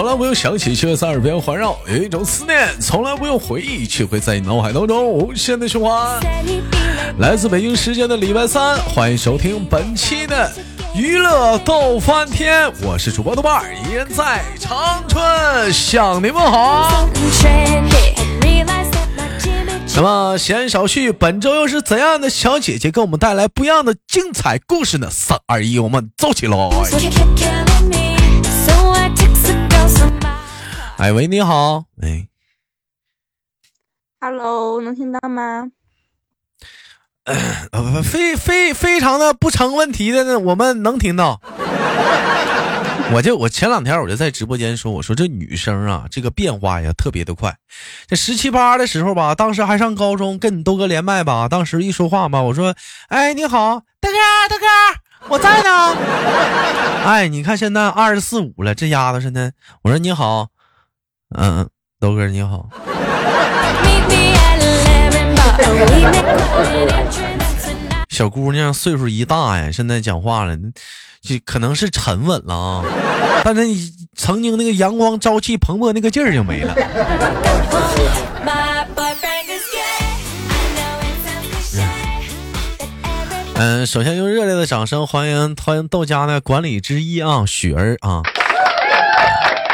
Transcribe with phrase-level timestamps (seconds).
[0.00, 6.18] 从来不用想起，却会在耳边环绕；有一种思念从来不用回忆，却会在你脑海当中无限的循环。
[7.18, 10.50] 来自北京时间的礼拜三，欢迎收听本期的
[10.94, 17.06] 娱乐逗翻天，我是主播豆瓣儿，依然在长春向你们好。
[19.94, 25.08] 那么闲言少叙，本周又是怎样的小姐姐给我们带来不一样的精彩故事呢？
[25.10, 26.70] 三二一，我们走起喽！
[30.96, 32.28] 哎喂，你好，哎
[34.20, 35.68] ，Hello，能听到吗？
[37.24, 41.40] 呃，非非非常的不成问题的呢，我们能听到。
[43.12, 47.56] 我就我前两天我就在直播间说，我说这女生啊，这个变化呀特别的快。
[48.06, 52.74] 这十七八的时候吧，当时还上高中，跟你豆哥连麦吧，当时一说话吧，我说，
[53.08, 54.16] 哎，你好，大哥，
[54.50, 54.66] 大哥，
[55.28, 55.96] 我在呢。
[57.04, 60.48] 哎，你看现在二十四五了，这丫头现在，我说你好，
[61.36, 62.68] 嗯，豆哥你好。
[68.08, 70.56] 小姑娘岁数一大呀，现在讲话了。
[71.22, 72.82] 就可能是沉稳了啊，
[73.44, 76.74] 但是你曾经那个阳光朝气蓬勃那个劲儿就没了。
[83.60, 88.22] 嗯，首先用热烈的掌声欢迎欢迎豆家的管理之一啊，雪儿啊。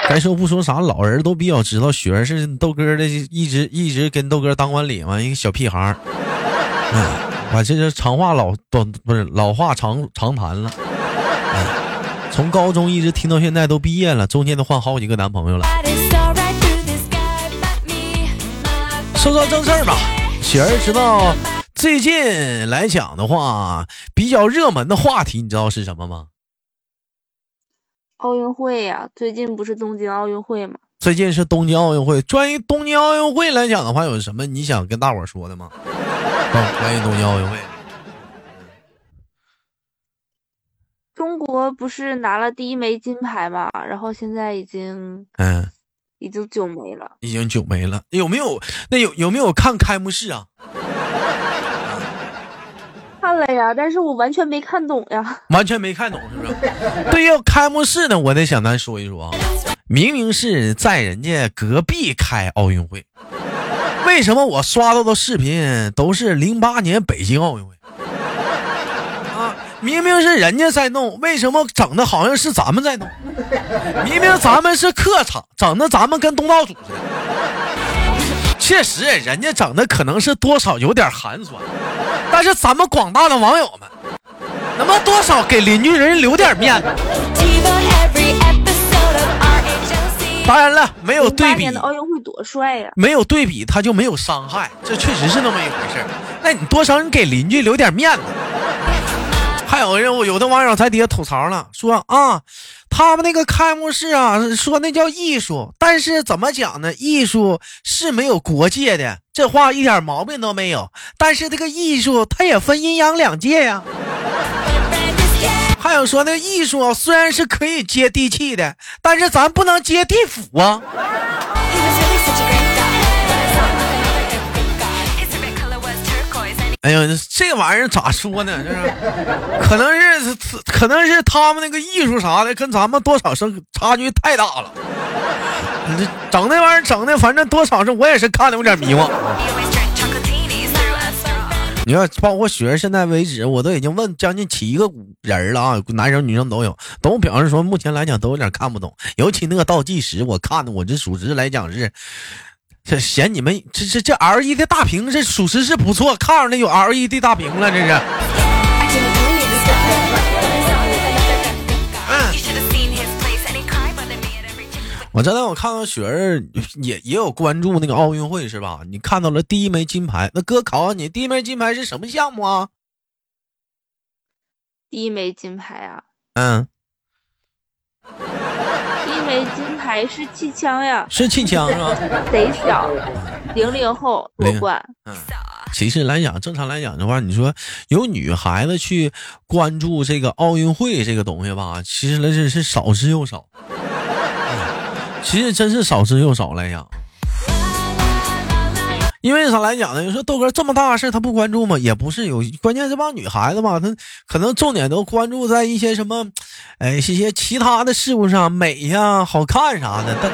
[0.09, 5.97] 该说不说啥，老人都比较知道，雪儿是豆哥的，一直一直跟豆哥当管理嘛，一个小屁孩儿。
[6.95, 7.05] 嗯，
[7.53, 10.69] 我这是长话老短不是老话长长谈了。
[12.33, 15.65] 从高中一直听到现在都毕业了，中间都换好几个男朋友了。
[19.15, 19.97] 说说正事儿吧，
[20.43, 21.33] 雪儿知道
[21.77, 26.29] 最近来讲的话，比较热门的话题，你知道是什么吗？
[28.17, 30.79] 奥运会呀，最近不是东京奥运会吗？
[30.99, 32.23] 最近是东京奥运会。
[32.23, 35.71] 关于东京奥运会来讲的话，有什么你想跟大伙儿说的吗？
[36.81, 37.59] 关于东京奥运会。
[41.15, 43.69] 中国不是拿了第一枚金牌嘛？
[43.87, 45.71] 然后现在已经，嗯，
[46.19, 48.03] 已经九枚了，已经九枚了。
[48.09, 48.59] 有没有？
[48.91, 50.47] 那有有没有看开幕式啊？
[53.39, 55.41] 了呀，但是我完全没看懂呀。
[55.49, 56.55] 完全没看懂是不是？
[57.11, 59.31] 对于开幕式呢，我得想咱说一说啊。
[59.89, 63.05] 明明是在人家隔壁开奥运会，
[64.07, 67.75] 为什么我刷到的视频都是零八年北京奥运会？
[69.37, 73.09] 啊明明是人家在弄，为什么整的好像是咱们在弄？
[74.05, 76.99] 明明咱们是客场，整的咱们跟东道主似的。
[78.59, 81.63] 确实，人家整的可能是多少有点寒酸，
[82.31, 83.89] 但是咱们广大的网友们，
[84.79, 86.89] 能不能多少给邻居人留点面子？
[90.47, 92.89] 当然了，没有对比，奥运会多帅呀！
[92.95, 96.05] 没有对比，他就没有伤害，这确实是那么一回事
[96.41, 98.23] 那你多少你给邻居留点面子？
[99.77, 102.41] 还有人，有的网友在底下吐槽了，说啊，
[102.89, 106.95] 他们那个开幕式啊，说那叫艺术，但是怎么讲呢？
[106.95, 110.91] 艺术是没有国界的，这话一点毛病都没有。
[111.19, 113.83] 但是这个艺术它也分阴阳两界呀。
[115.79, 120.81] 还有说那艺术虽然是可以接地气的，但是咱不能接地府啊。
[126.87, 128.63] 哎呀，这玩意儿咋说呢？
[128.63, 128.77] 就是，
[129.61, 130.37] 可能是，
[130.67, 134.73] 可能是他们那个艺术啥的，跟咱们多少是差距太大了。
[135.89, 139.11] 你这整那玩意儿整的，反正多少是我也是看的有点迷茫。
[141.85, 144.89] 你看，包括雪儿现在为止，我都已经问将近七个
[145.23, 151.91] 人了啊，男生女生都有，都表示说目前来讲都有点看不懂，尤其那个倒计时，我看的我这属实来讲是。
[152.87, 158.01] 这嫌你们这这这 L E 的大屏，这属实是不错，看上那有 L E 的大屏了，这是。
[165.11, 166.45] 我刚才我看到雪儿
[166.75, 168.83] 也也有关注那个奥运会是吧？
[168.87, 172.69] 你看到了第一枚金牌，那哥考考你，第一枚金牌是什么项目啊？
[174.91, 176.05] 第一枚金牌啊？
[176.35, 176.69] 嗯。
[179.55, 179.77] 金。
[179.77, 181.95] 牌是气枪呀，是气枪是吧？
[182.33, 182.91] 贼小，
[183.55, 184.85] 零零后夺冠。
[185.05, 185.15] 嗯，
[185.73, 187.55] 其实来讲，正常来讲的话，你说
[187.87, 189.13] 有女孩子去
[189.47, 193.45] 关注这个奥运会这个东西吧，其实那是是少之又少。
[195.23, 196.85] 其实真是少之又少来讲。
[199.27, 200.03] 因为啥来讲呢？
[200.03, 201.77] 你说豆哥这么大事他不关注吗？
[201.81, 203.93] 也不是，有关键这帮女孩子吧，她
[204.29, 206.29] 可能重点都关注在一些什么，
[206.79, 210.17] 哎，一些其他的事物上，美呀、好看啥的。
[210.23, 210.33] 但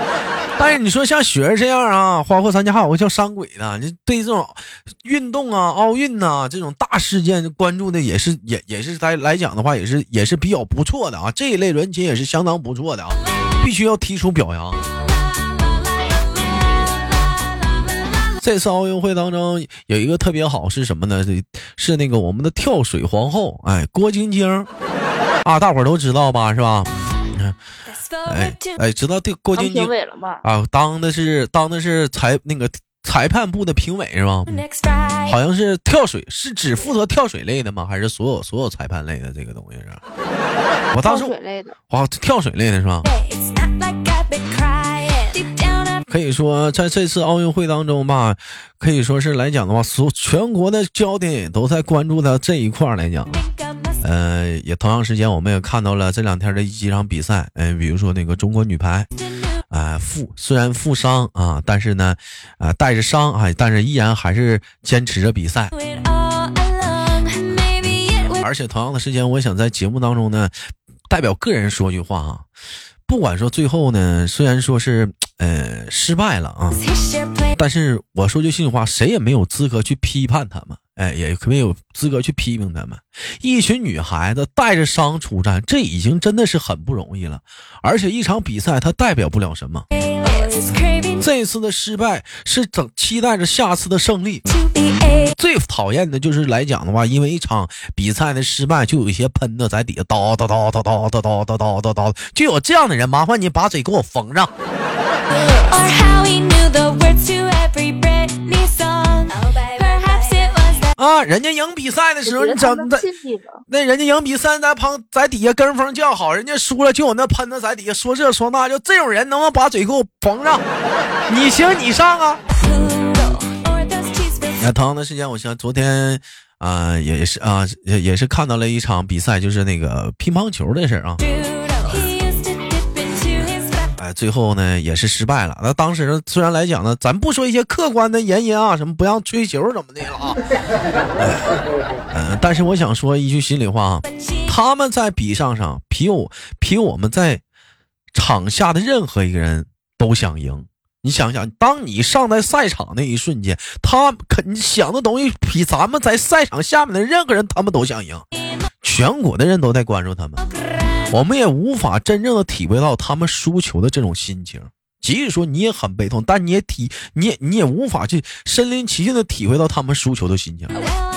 [0.59, 4.47] 但是你说像雪儿这样啊，包括咱家还有个叫山鬼的，你对这种
[5.05, 11.33] 运动啊、奥运呐、这种大事件关注的也是也也是来来讲的话，也是也是比较不错的啊。
[11.35, 13.09] 这一类人群也是相当不错的啊，
[13.65, 14.71] 必须要提出表扬。
[18.43, 21.23] 这次奥运会当中有一个特别好是什么呢？
[21.23, 21.45] 是
[21.77, 24.67] 是那个我们的跳水皇后，哎，郭晶晶
[25.45, 26.53] 啊，大伙儿都知道吧？
[26.53, 26.83] 是吧？
[28.35, 29.89] 哎哎，知道这郭晶晶？
[30.43, 32.69] 啊，当的是当的是裁那个
[33.05, 34.45] 裁判部的评委是吧？
[35.31, 37.87] 好像是跳水，是只负责跳水类的吗？
[37.89, 39.87] 还是所有所有裁判类的这个东西是？
[40.97, 43.03] 我当时跳水类的，哇，跳水类的是吧？
[46.13, 48.37] 可以说，在这次奥运会当中吧，
[48.77, 53.27] 可以说是来讲的话，所全国的焦点也都在关注到这一块儿来讲。
[54.03, 59.07] 呃，也同样时间，我们也看到了这两天的几场比赛，嗯、比如说那个中国女排，
[59.71, 62.15] 啊、负虽然负伤啊，但是呢，
[62.59, 65.71] 啊、带着伤啊，但是依然还是坚持着比赛。
[68.45, 70.51] 而且同样的时间，我想在节目当中呢，
[71.09, 72.41] 代表个人说句话啊，
[73.13, 76.73] 不管说最后呢，虽然说是呃失败了啊，
[77.59, 82.99] 但是我说句心里话，谁也没有资格去批判他们，哎，也没有资格去批评他们。
[83.43, 87.39] 一群女孩子带着伤出战，这已经真的是很不容易了。
[87.83, 89.85] 而且一场比赛它代表不了什么，
[91.21, 94.43] 这次的失败是等期待着下次的胜利。
[95.39, 104.49] 最讨厌的就是来讲的话，因为一场比赛的失败，就有一些喷子在底下叨叨叨叨叨叨叨叨叨叨叨，就有这样的人，麻烦你把嘴给我缝上。
[111.03, 113.65] 啊，人家赢比赛的时候，你怎么在信你了？
[113.67, 120.61] 那人家赢比赛在旁在底下跟风叫好，人家输了就有那喷子在底下说这说那，就这种人能不能把嘴给我缝上？
[121.33, 122.39] 你行你上啊！
[124.63, 126.21] 那同样的时间，我想昨天
[126.59, 131.17] 啊、也是啊、也也是看到了一场比赛，就是那个乒乓球的事儿啊。
[134.03, 135.57] 哎，最后呢也是失败了。
[135.63, 140.35] 那当时虽然来讲呢，咱不说一些客观的原因啊，什么不让吹球怎么的了啊，
[142.13, 144.01] 嗯、但是我想说一句心里话啊，
[144.49, 147.43] 他们在比上上比我比我们在
[148.13, 149.67] 场下的任何一个人
[149.97, 150.67] 都想赢。
[151.03, 158.21] 你想想，当你上在赛场那一瞬间，他肯想的东西比咱们在赛场下面的任何人他们都想赢，
[158.83, 160.82] 全国的人都在关注他们。
[161.13, 164.59] 我们也无法真正的体会到他们输球的这种心情。
[165.03, 170.67] 即使说你也很悲痛，但你也体，你也你也无法去身临其境的体会到他们输球的心情。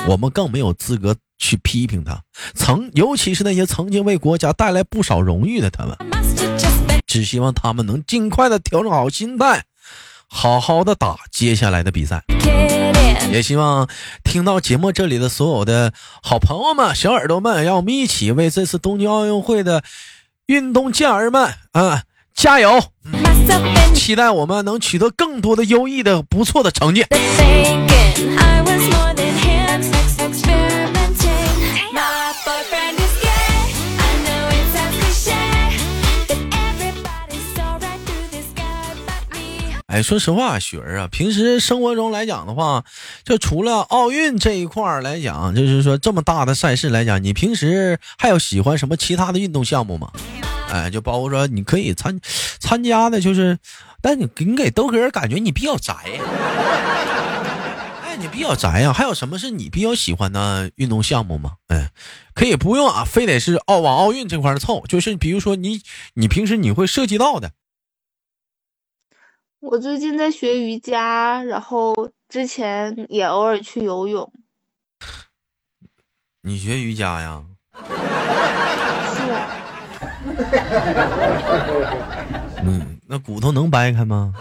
[0.08, 2.22] 我们更没有资格去批评他，
[2.54, 5.96] 曾尤其是那些曾经为国家带来不少荣誉的他们。
[7.08, 9.64] 只希望他们能尽快的调整好心态，
[10.28, 12.22] 好好的打接下来的比赛。
[13.36, 13.90] 也希望
[14.24, 15.92] 听到节目这里的所有的
[16.24, 19.84] 好朋友们、小耳朵们，让我们一起为这次东京奥运会的
[20.46, 22.82] 运动健儿们啊加油！
[23.94, 27.06] 期待我们能取得更多的优异的、不错的成绩。
[39.96, 42.84] 哎，说实话，雪儿啊，平时生活中来讲的话，
[43.24, 50.12] 就除了奥运这一块儿来讲，就是说这么大的赛事来讲，你平时还有喜欢什么其他的运动项目吗？
[50.70, 52.20] 哎，就包括说你可以参
[52.60, 53.58] 参加的，就是，
[54.02, 55.96] 但你你给豆哥感觉你比较宅，
[58.04, 61.54] 哎，你比较宅呀、还有什么是你比较喜欢的运动项目吗？
[61.70, 61.92] 哎，
[62.34, 65.80] 可以不用啊，非得是奥往奥运这块儿凑，就是比如说你
[66.16, 67.52] 你平时你会涉及到的。
[69.66, 74.32] 我最近在学瑜伽，然后之前也偶尔去游泳。
[76.42, 77.44] 你学瑜伽呀？
[77.74, 79.50] 是啊，
[82.64, 84.36] 嗯，那骨头能掰开吗？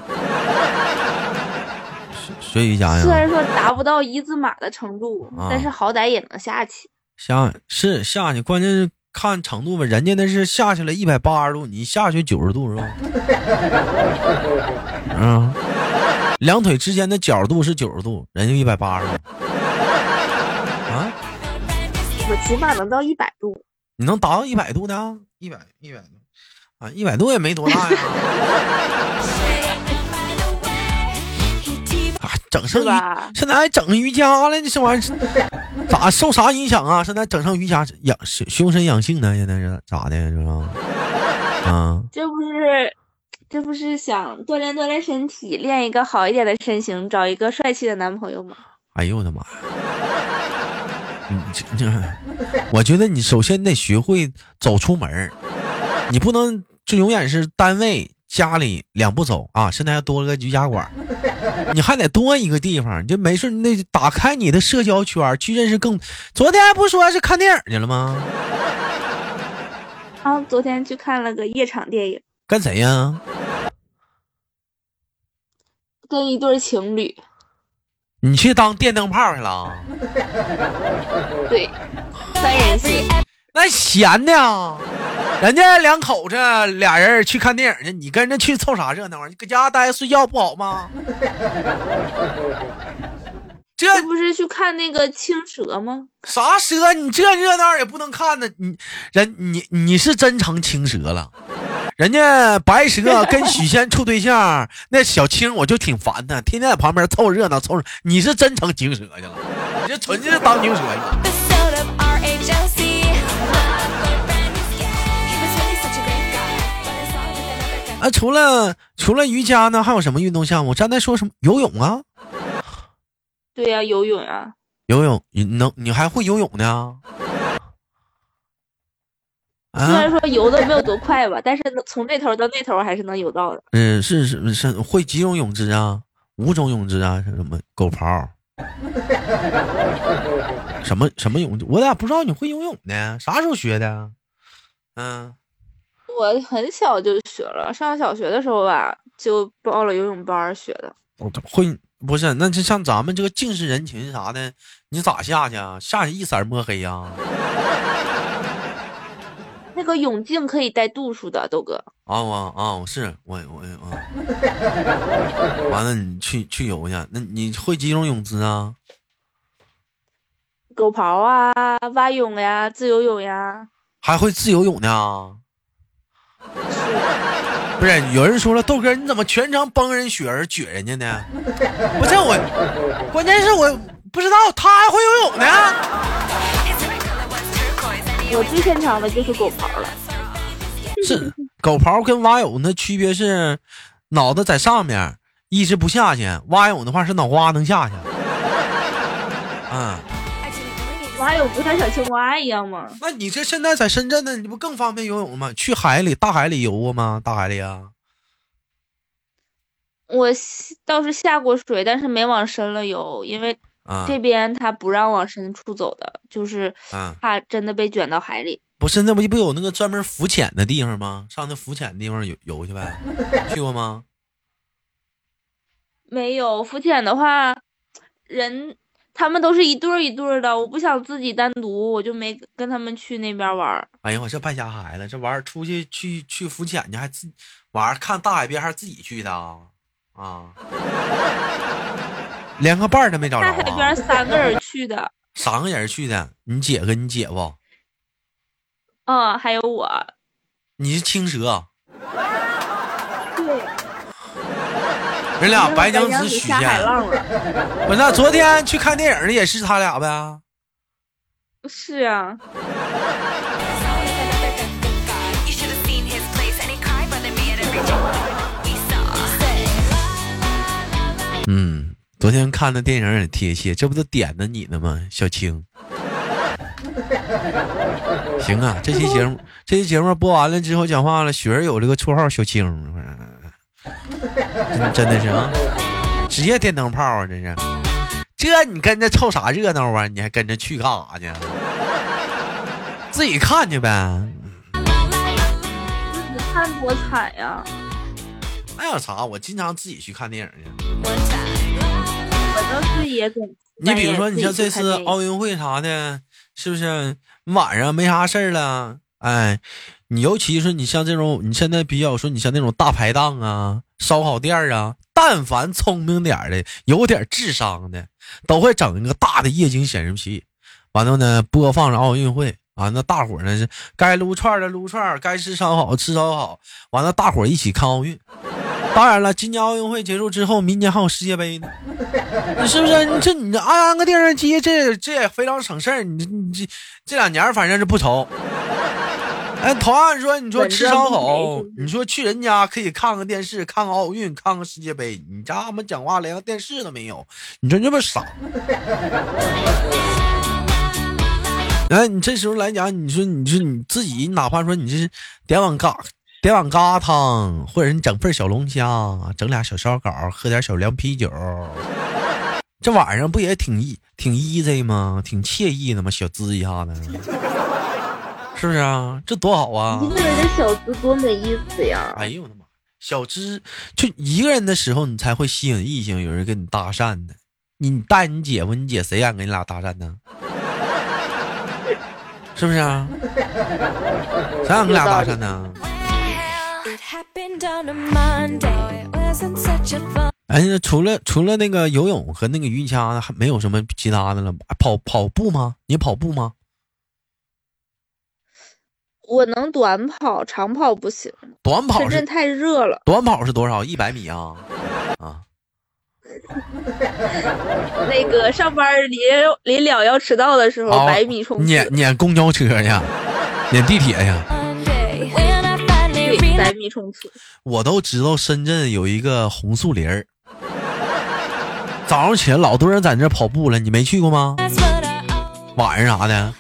[2.12, 3.02] 学学瑜伽呀？
[3.02, 6.90] 虽然说达不到一字马的程度，啊但是好歹也能下去。
[7.16, 9.85] 下是下去，关键是看程度吧。
[9.87, 12.87] 人家那是下去了一百八十度，你下去九十度是吧？
[15.16, 15.50] 嗯，
[16.40, 19.12] 两腿之间的角度是九十度，人家一百八十度。
[20.92, 21.11] 啊，
[22.28, 23.56] 我起码能到一百度。
[23.97, 25.14] 你能达到一百度的啊？
[25.38, 26.06] 一百一百度
[26.78, 27.99] 啊，一百度也没多大呀。
[32.21, 33.30] 啊，整上瑜，是吧？
[33.35, 35.04] 现在还整瑜伽了，这玩意儿
[35.88, 37.04] 咋受啥影响啊？
[37.04, 39.34] 现在整上瑜伽养修修身养性呢？
[39.34, 40.16] 现在是咋的？
[40.30, 40.68] 是吧？
[41.66, 42.92] 啊， 这不是，
[43.48, 48.56] 这不是想锻炼锻炼身体，练一个好一点的身形，找一个帅气的男朋友吗？
[48.94, 49.46] 哎呦我的妈呀！
[51.28, 51.90] 你这这，
[52.70, 55.32] 我觉得你首先得学会走出门儿
[56.10, 59.70] 你不能就永远是单位家里两步走啊！
[59.70, 60.90] 现在还多了个瑜伽馆儿，
[61.74, 65.98] 你还得多一个地方，你就没事，你得打开你的社交圈，去认识更。
[66.32, 68.16] 昨天还不说是看电影去了吗？
[70.22, 73.20] 啊，昨天去看了个夜场电影，跟谁呀？
[76.08, 77.16] 跟一对情侣，
[78.20, 79.76] 你去当电灯泡去了？
[81.48, 81.68] 对，
[82.34, 83.04] 三人行。
[83.52, 84.78] 那闲的啊！
[85.44, 86.36] 人家两口子
[86.78, 89.26] 俩人去看电影去，你跟着去凑啥热闹啊？
[89.28, 90.88] 你搁家待着睡觉不好吗？
[93.76, 96.04] 这这不是去看那个青蛇吗？
[96.26, 96.94] 啥蛇？
[96.94, 98.48] 你这热闹也不能看呢。
[98.56, 98.78] 你
[99.12, 101.28] 人你你是真成青蛇了。
[101.98, 107.82] 人家白蛇 跟许仙处对象，那小青我就挺烦的，天天在旁边凑热闹凑。
[108.04, 109.34] 你是真成青蛇去了，
[109.82, 110.86] 你这纯是当青蛇去。
[112.24, 112.64] episode
[118.04, 120.75] 啊，除了除了瑜伽呢，还有什么运动项目？
[120.75, 122.02] 刚才说什么游泳啊？
[123.54, 124.52] 对呀、游泳啊，
[124.88, 126.99] 游泳，你能你还会游泳呢？
[129.73, 133.62] 虽然啊，说游的没有多快吧，但是从这头到那头还是能游到的。
[133.70, 136.02] 嗯，是是是，会几种泳姿啊？
[136.37, 137.25] 五种泳姿啊？
[137.26, 138.28] 是什么狗刨？
[140.84, 141.64] 什么什么泳姿？
[141.70, 143.18] 我咋不知道你会游泳呢？
[143.18, 144.11] 啥时候学的？
[144.96, 145.34] 嗯，
[146.18, 150.94] 我很小就学了，上小学的时候吧，就报了游泳班学的。
[151.18, 152.35] 我会不是？
[152.35, 154.52] 那就像咱们这个近视人群啥的，
[154.90, 155.78] 你咋下去啊？
[155.80, 157.11] 下去一色儿摸黑呀、
[159.75, 161.83] 那个泳镜可以带度数的，豆哥。
[162.04, 163.99] 啊我啊是我我啊，
[165.71, 168.75] 完了你去去游去，那你会几种泳姿啊？
[170.75, 171.52] 狗刨啊，
[171.94, 173.68] 蛙泳呀，自由泳呀，
[174.00, 175.38] 还会自由泳呢？
[177.80, 181.24] 不是，有人说了，豆哥你怎么全程帮人雪儿撅人家呢？
[181.98, 182.36] 不是我，
[183.12, 183.78] 关键是我
[184.12, 185.44] 不知道他还会游泳呢。
[188.36, 189.88] 我最擅长的就是狗刨了。
[191.06, 193.58] 是狗刨跟蛙泳的区别是，
[194.08, 195.16] 脑子在上面
[195.50, 197.92] 一直不下去，蛙泳的话是脑瓜能下去。
[199.72, 199.96] 嗯，
[201.24, 202.86] 蛙泳不像小青蛙一样吗？
[203.00, 205.54] 那你这现在在深圳呢，你不更方便游泳吗？
[205.54, 207.18] 去海里、大海里游过吗？
[207.24, 207.92] 大海里啊？
[210.08, 210.28] 我
[210.84, 217.16] 倒是下过水，但是没往深了游，因为啊这边他不让往深处走的，就是啊！
[217.22, 218.60] 怕真的被卷到海里。
[218.78, 221.26] 不是，那不不有那个专门浮潜的地方吗？
[221.30, 223.00] 上那浮潜的地方游游去呗，
[223.54, 224.04] 去过吗？
[226.04, 227.56] 没有浮潜的话，
[228.24, 228.76] 人
[229.14, 233.88] 他们都是一对儿一对儿的，我不想自己单独，我就没跟他们去那边玩儿。
[234.02, 237.30] 哎呀，我这败家孩子，这玩意儿出去去去浮潜去，还自
[237.73, 239.56] 晚上看大海边还是自己去的啊？
[240.14, 240.47] 啊，
[242.59, 243.97] 连个伴儿都没找着看海边？
[243.97, 247.54] 三个人去的， 三个人去的，你姐跟你姐夫，
[249.06, 250.06] 嗯，还有我。
[250.76, 251.66] 你是青蛇，
[253.37, 253.62] 对，
[255.44, 256.56] 你俩白娘子许仙
[257.86, 260.08] 我那昨天去看电影的也是他俩呗。
[261.68, 262.34] 是啊。
[271.46, 275.62] 嗯昨天看的电影也贴切这不都点着你呢吗小青？
[278.40, 282.64] 行啊这期节目这期节目播完了之后讲话了雪儿有这个绰号小青。
[284.76, 285.50] 真真的是啊，
[286.28, 287.54] 职业电灯泡啊，这是。
[288.36, 290.08] 这你跟着凑啥热闹啊？
[290.08, 291.30] 你还跟着去干啥去？
[293.12, 294.20] 自己看去呗。
[294.72, 297.62] 你看多惨呀！
[298.76, 299.24] 那有啥？
[299.24, 300.70] 我经常自己去看电影去。
[302.56, 303.48] 我倒是也总。
[303.80, 306.20] 你比如说，你像这次奥运会啥的，
[306.56, 308.98] 是不是晚上没啥事儿了？
[309.18, 309.60] 哎，
[310.08, 318.06] 你尤其是你像这种，你现在比较说，你像那种大排档啊、烧烤店儿啊，但凡聪明点儿的、有点智商的，
[318.46, 320.44] 都会整一个大的液晶显示器，
[320.92, 322.56] 完了呢播放着奥运会。
[322.75, 326.58] 完了，大伙儿呢是该撸串儿的撸串儿，该吃烧烤吃烧烤，
[326.90, 328.18] 完了大伙儿一起看奥运。
[328.96, 331.68] 当然了，今年奥运会结束之后，明年还有世界杯呢，
[332.61, 333.04] 你是不是？
[333.04, 336.02] 你这你这安个电视机，这这也非常省事儿。
[336.02, 336.66] 你这你这
[337.06, 338.26] 这两年反正是不愁。
[339.64, 347.26] 哎，同样说，你说吃烧烤，你说去人家可以看看电视，看看奥运，看看世界杯，你家他妈讲话连个电视都没有，
[347.61, 348.23] 你说你这不傻？
[351.88, 355.09] 哎，你这时候来讲，你说你说你自己，哪怕说你这是
[355.47, 355.97] 点碗嘎
[356.42, 361.33] 点碗疙汤，或者你整份小龙虾，整俩小烧烤，喝点小凉啤酒，
[362.83, 365.23] 这晚上不也挺意挺 easy 吗？
[365.25, 366.11] 挺惬意的吗？
[366.11, 366.92] 小滋一下子，
[368.56, 369.20] 是不是啊？
[369.26, 370.00] 这多好啊！
[370.02, 372.14] 一个人的小资多没意思呀！
[372.16, 372.64] 哎呦我的妈！
[373.00, 373.62] 小资
[373.94, 377.34] 就一个人的时候，你才会吸引异性，有人跟你搭讪呢。
[377.78, 380.14] 你带你姐夫、你姐，谁敢跟你俩搭讪呢？
[382.54, 383.06] 是不是啊？
[384.62, 385.70] 谁敢跟你俩搭讪呢.
[390.46, 394.52] 哎，那除了除了那个游泳和那个瑜伽，还没有什么其他的了？
[394.78, 395.75] 跑跑步吗？
[395.87, 396.52] 你跑步吗？
[399.28, 401.32] 我能短跑，长跑不行。
[401.62, 403.82] 短跑深圳太热了，短跑是多少？
[403.84, 404.54] 一百米啊
[405.18, 405.40] 啊！
[408.08, 409.18] 那个上班临
[409.62, 412.88] 临了要迟到的时候，啊百米冲刺，撵撵公交车去，
[413.70, 414.24] 撵地铁去。
[414.24, 415.32] Monday.
[415.32, 417.30] When I finally 对，百米冲刺。
[417.62, 420.26] 我都知道深圳有一个红树林儿，
[422.06, 424.56] 早上起来老多人在那跑步了，你没去过吗
[425.76, 426.52] 晚上啥的，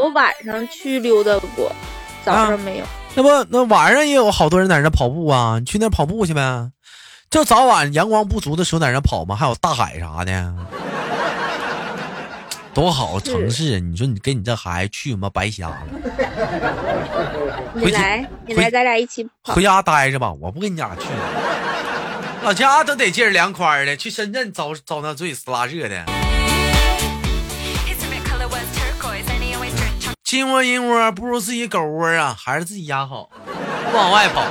[0.00, 1.72] 我晚上去溜达过，
[2.24, 2.84] 早啊上没有。
[3.14, 6.70] 那不那晚上也有好多人在那跑步啊，你去那跑步去呗。
[7.30, 10.54] 就早晚阳光不足的时候在那跑嘛，还有大海啥的，
[12.74, 13.76] 多好城市！
[13.76, 15.78] 啊你说你跟你这孩子去嘛，白瞎了。
[17.74, 19.62] 你来，你回来，咱俩一起跑回。
[19.62, 21.06] 家待着吧，我不跟你俩去。
[22.42, 26.04] 老家都得劲儿凉快儿的，去深圳遭遭那罪死拉热的。
[30.32, 33.28] 金窝银窝不如自己狗窝啊，还是自己家好。
[33.90, 34.42] 不往外跑，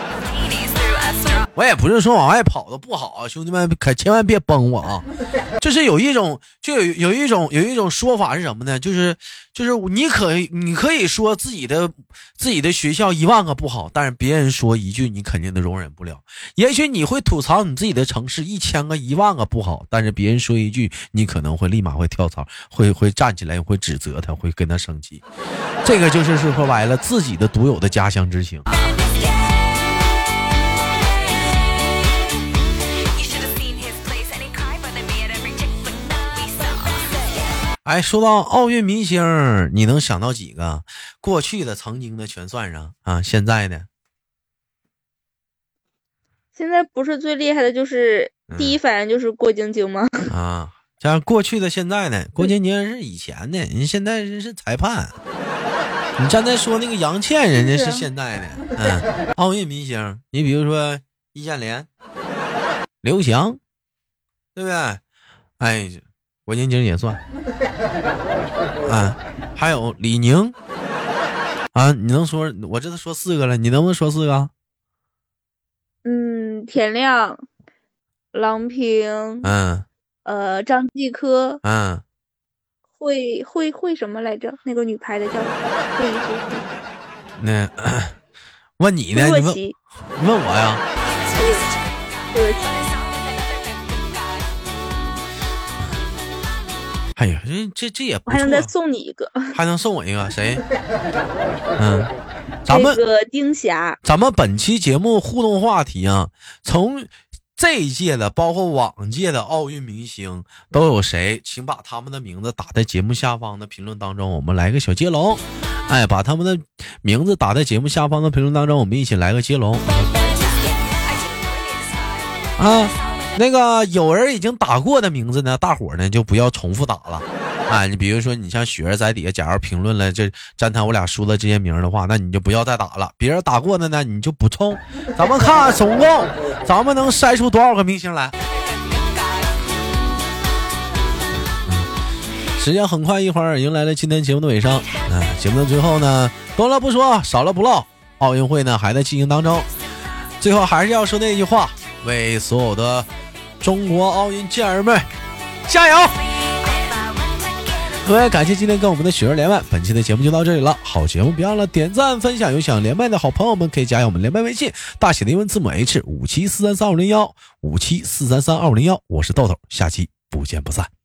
[1.53, 5.03] 我也不是说往外跑的不好啊，兄弟们可千万别崩我啊！
[5.59, 8.79] 就是有一种，就有有一种有一种说法是什么呢？
[8.79, 9.15] 就是
[9.53, 11.91] 就是你可以你可以说自己的
[12.37, 16.21] 自己的学校一万个不好，但是别人说一句你肯定都容忍不了。
[16.55, 25.21] 也许你会吐槽你自己的城市一千个一万个不好，但是别人说一句，你可能会立马会跳槽，会会站起来，会指责他，会跟他生气。
[25.83, 28.61] 这个就是说白了，自己的独有的家乡之情。
[37.83, 40.83] 哎，说到奥运明星，你能想到几个？
[41.19, 43.87] 过去的、曾经的全算上啊，现在的
[46.55, 50.07] 现在不是最厉害的，就是嗯第一反应就是郭晶晶吗？
[50.31, 55.09] 啊，像过去的、现在的，郭晶晶是以前的，人现在是是裁判。
[56.19, 60.99] 你刚才说那个杨倩，人家是现在的，嗯，奥运明星，你比如说
[61.33, 61.87] 易建联、
[63.01, 63.57] 刘翔，
[64.53, 64.99] 对不对？
[65.57, 65.89] 哎，
[66.45, 67.19] 郭晶晶也算，
[68.91, 69.15] 啊，
[69.55, 70.53] 还有李宁，
[71.73, 72.53] 啊，你能说？
[72.69, 74.49] 我这都说四个了，你能不能说四个？
[76.03, 77.37] 嗯，田亮、
[78.31, 79.85] 郎平、嗯
[80.23, 82.01] 呃张继科、嗯，
[82.97, 84.53] 会会会什么来着？
[84.63, 86.55] 那个女排的叫会会会
[87.41, 87.69] 那
[88.77, 89.25] 问你呢？
[89.25, 90.77] 你问我呀？
[92.33, 92.80] 对不起，
[97.21, 100.57] 哎呀，这这这也不还能，再送你一个， 还能送我一个谁？
[101.79, 102.03] 嗯，
[102.63, 106.29] 咱们那个丁霞，咱们本期节目互动话题啊，
[106.63, 107.05] 从
[107.55, 111.39] 这一届的，包括往届的奥运明星都有谁？
[111.43, 115.37] 请把他们的名字打在节目下方的评论当中，我们来个小接龙。
[115.89, 116.57] 哎，把他们的
[117.03, 119.77] 名字打在节目下方的评论当中，我们一起来个接龙。
[122.57, 122.89] 啊，
[123.37, 127.21] 那个有人已经打过的名字呢，大伙呢就不要重复打了。
[127.69, 133.09] 啊， 你比如说，你像雪儿在底下，假如评论了这詹谈我俩输的这些名的话，那你就不要再打了。
[133.17, 134.77] 别人打过的呢，你就补充。
[135.17, 136.27] 咱们看看总共
[136.65, 138.29] 咱们能筛出多少个明星来。
[142.59, 144.71] 时间很快，一会儿迎来了今天节目的尾声。
[144.73, 147.83] 啊，节目的最后呢，多了不说，少了不唠，
[148.19, 149.59] 奥运会呢还在进行当中。
[150.39, 151.69] 最后还是要说那句话，
[152.05, 153.05] 为所有的
[153.59, 154.99] 中国奥运健儿们
[155.67, 156.09] 加油！
[158.07, 160.77] 各位感谢今天跟我们的雪儿连麦，本期的节目就到这里了。
[160.83, 171.00] 好节目别忘了点赞分享，有想连麦的好朋友们可以加一下我们连麦微信，大写的英文字母 H 五七四三三二零幺五七四三三二五零幺，我是豆豆，下期不见不散。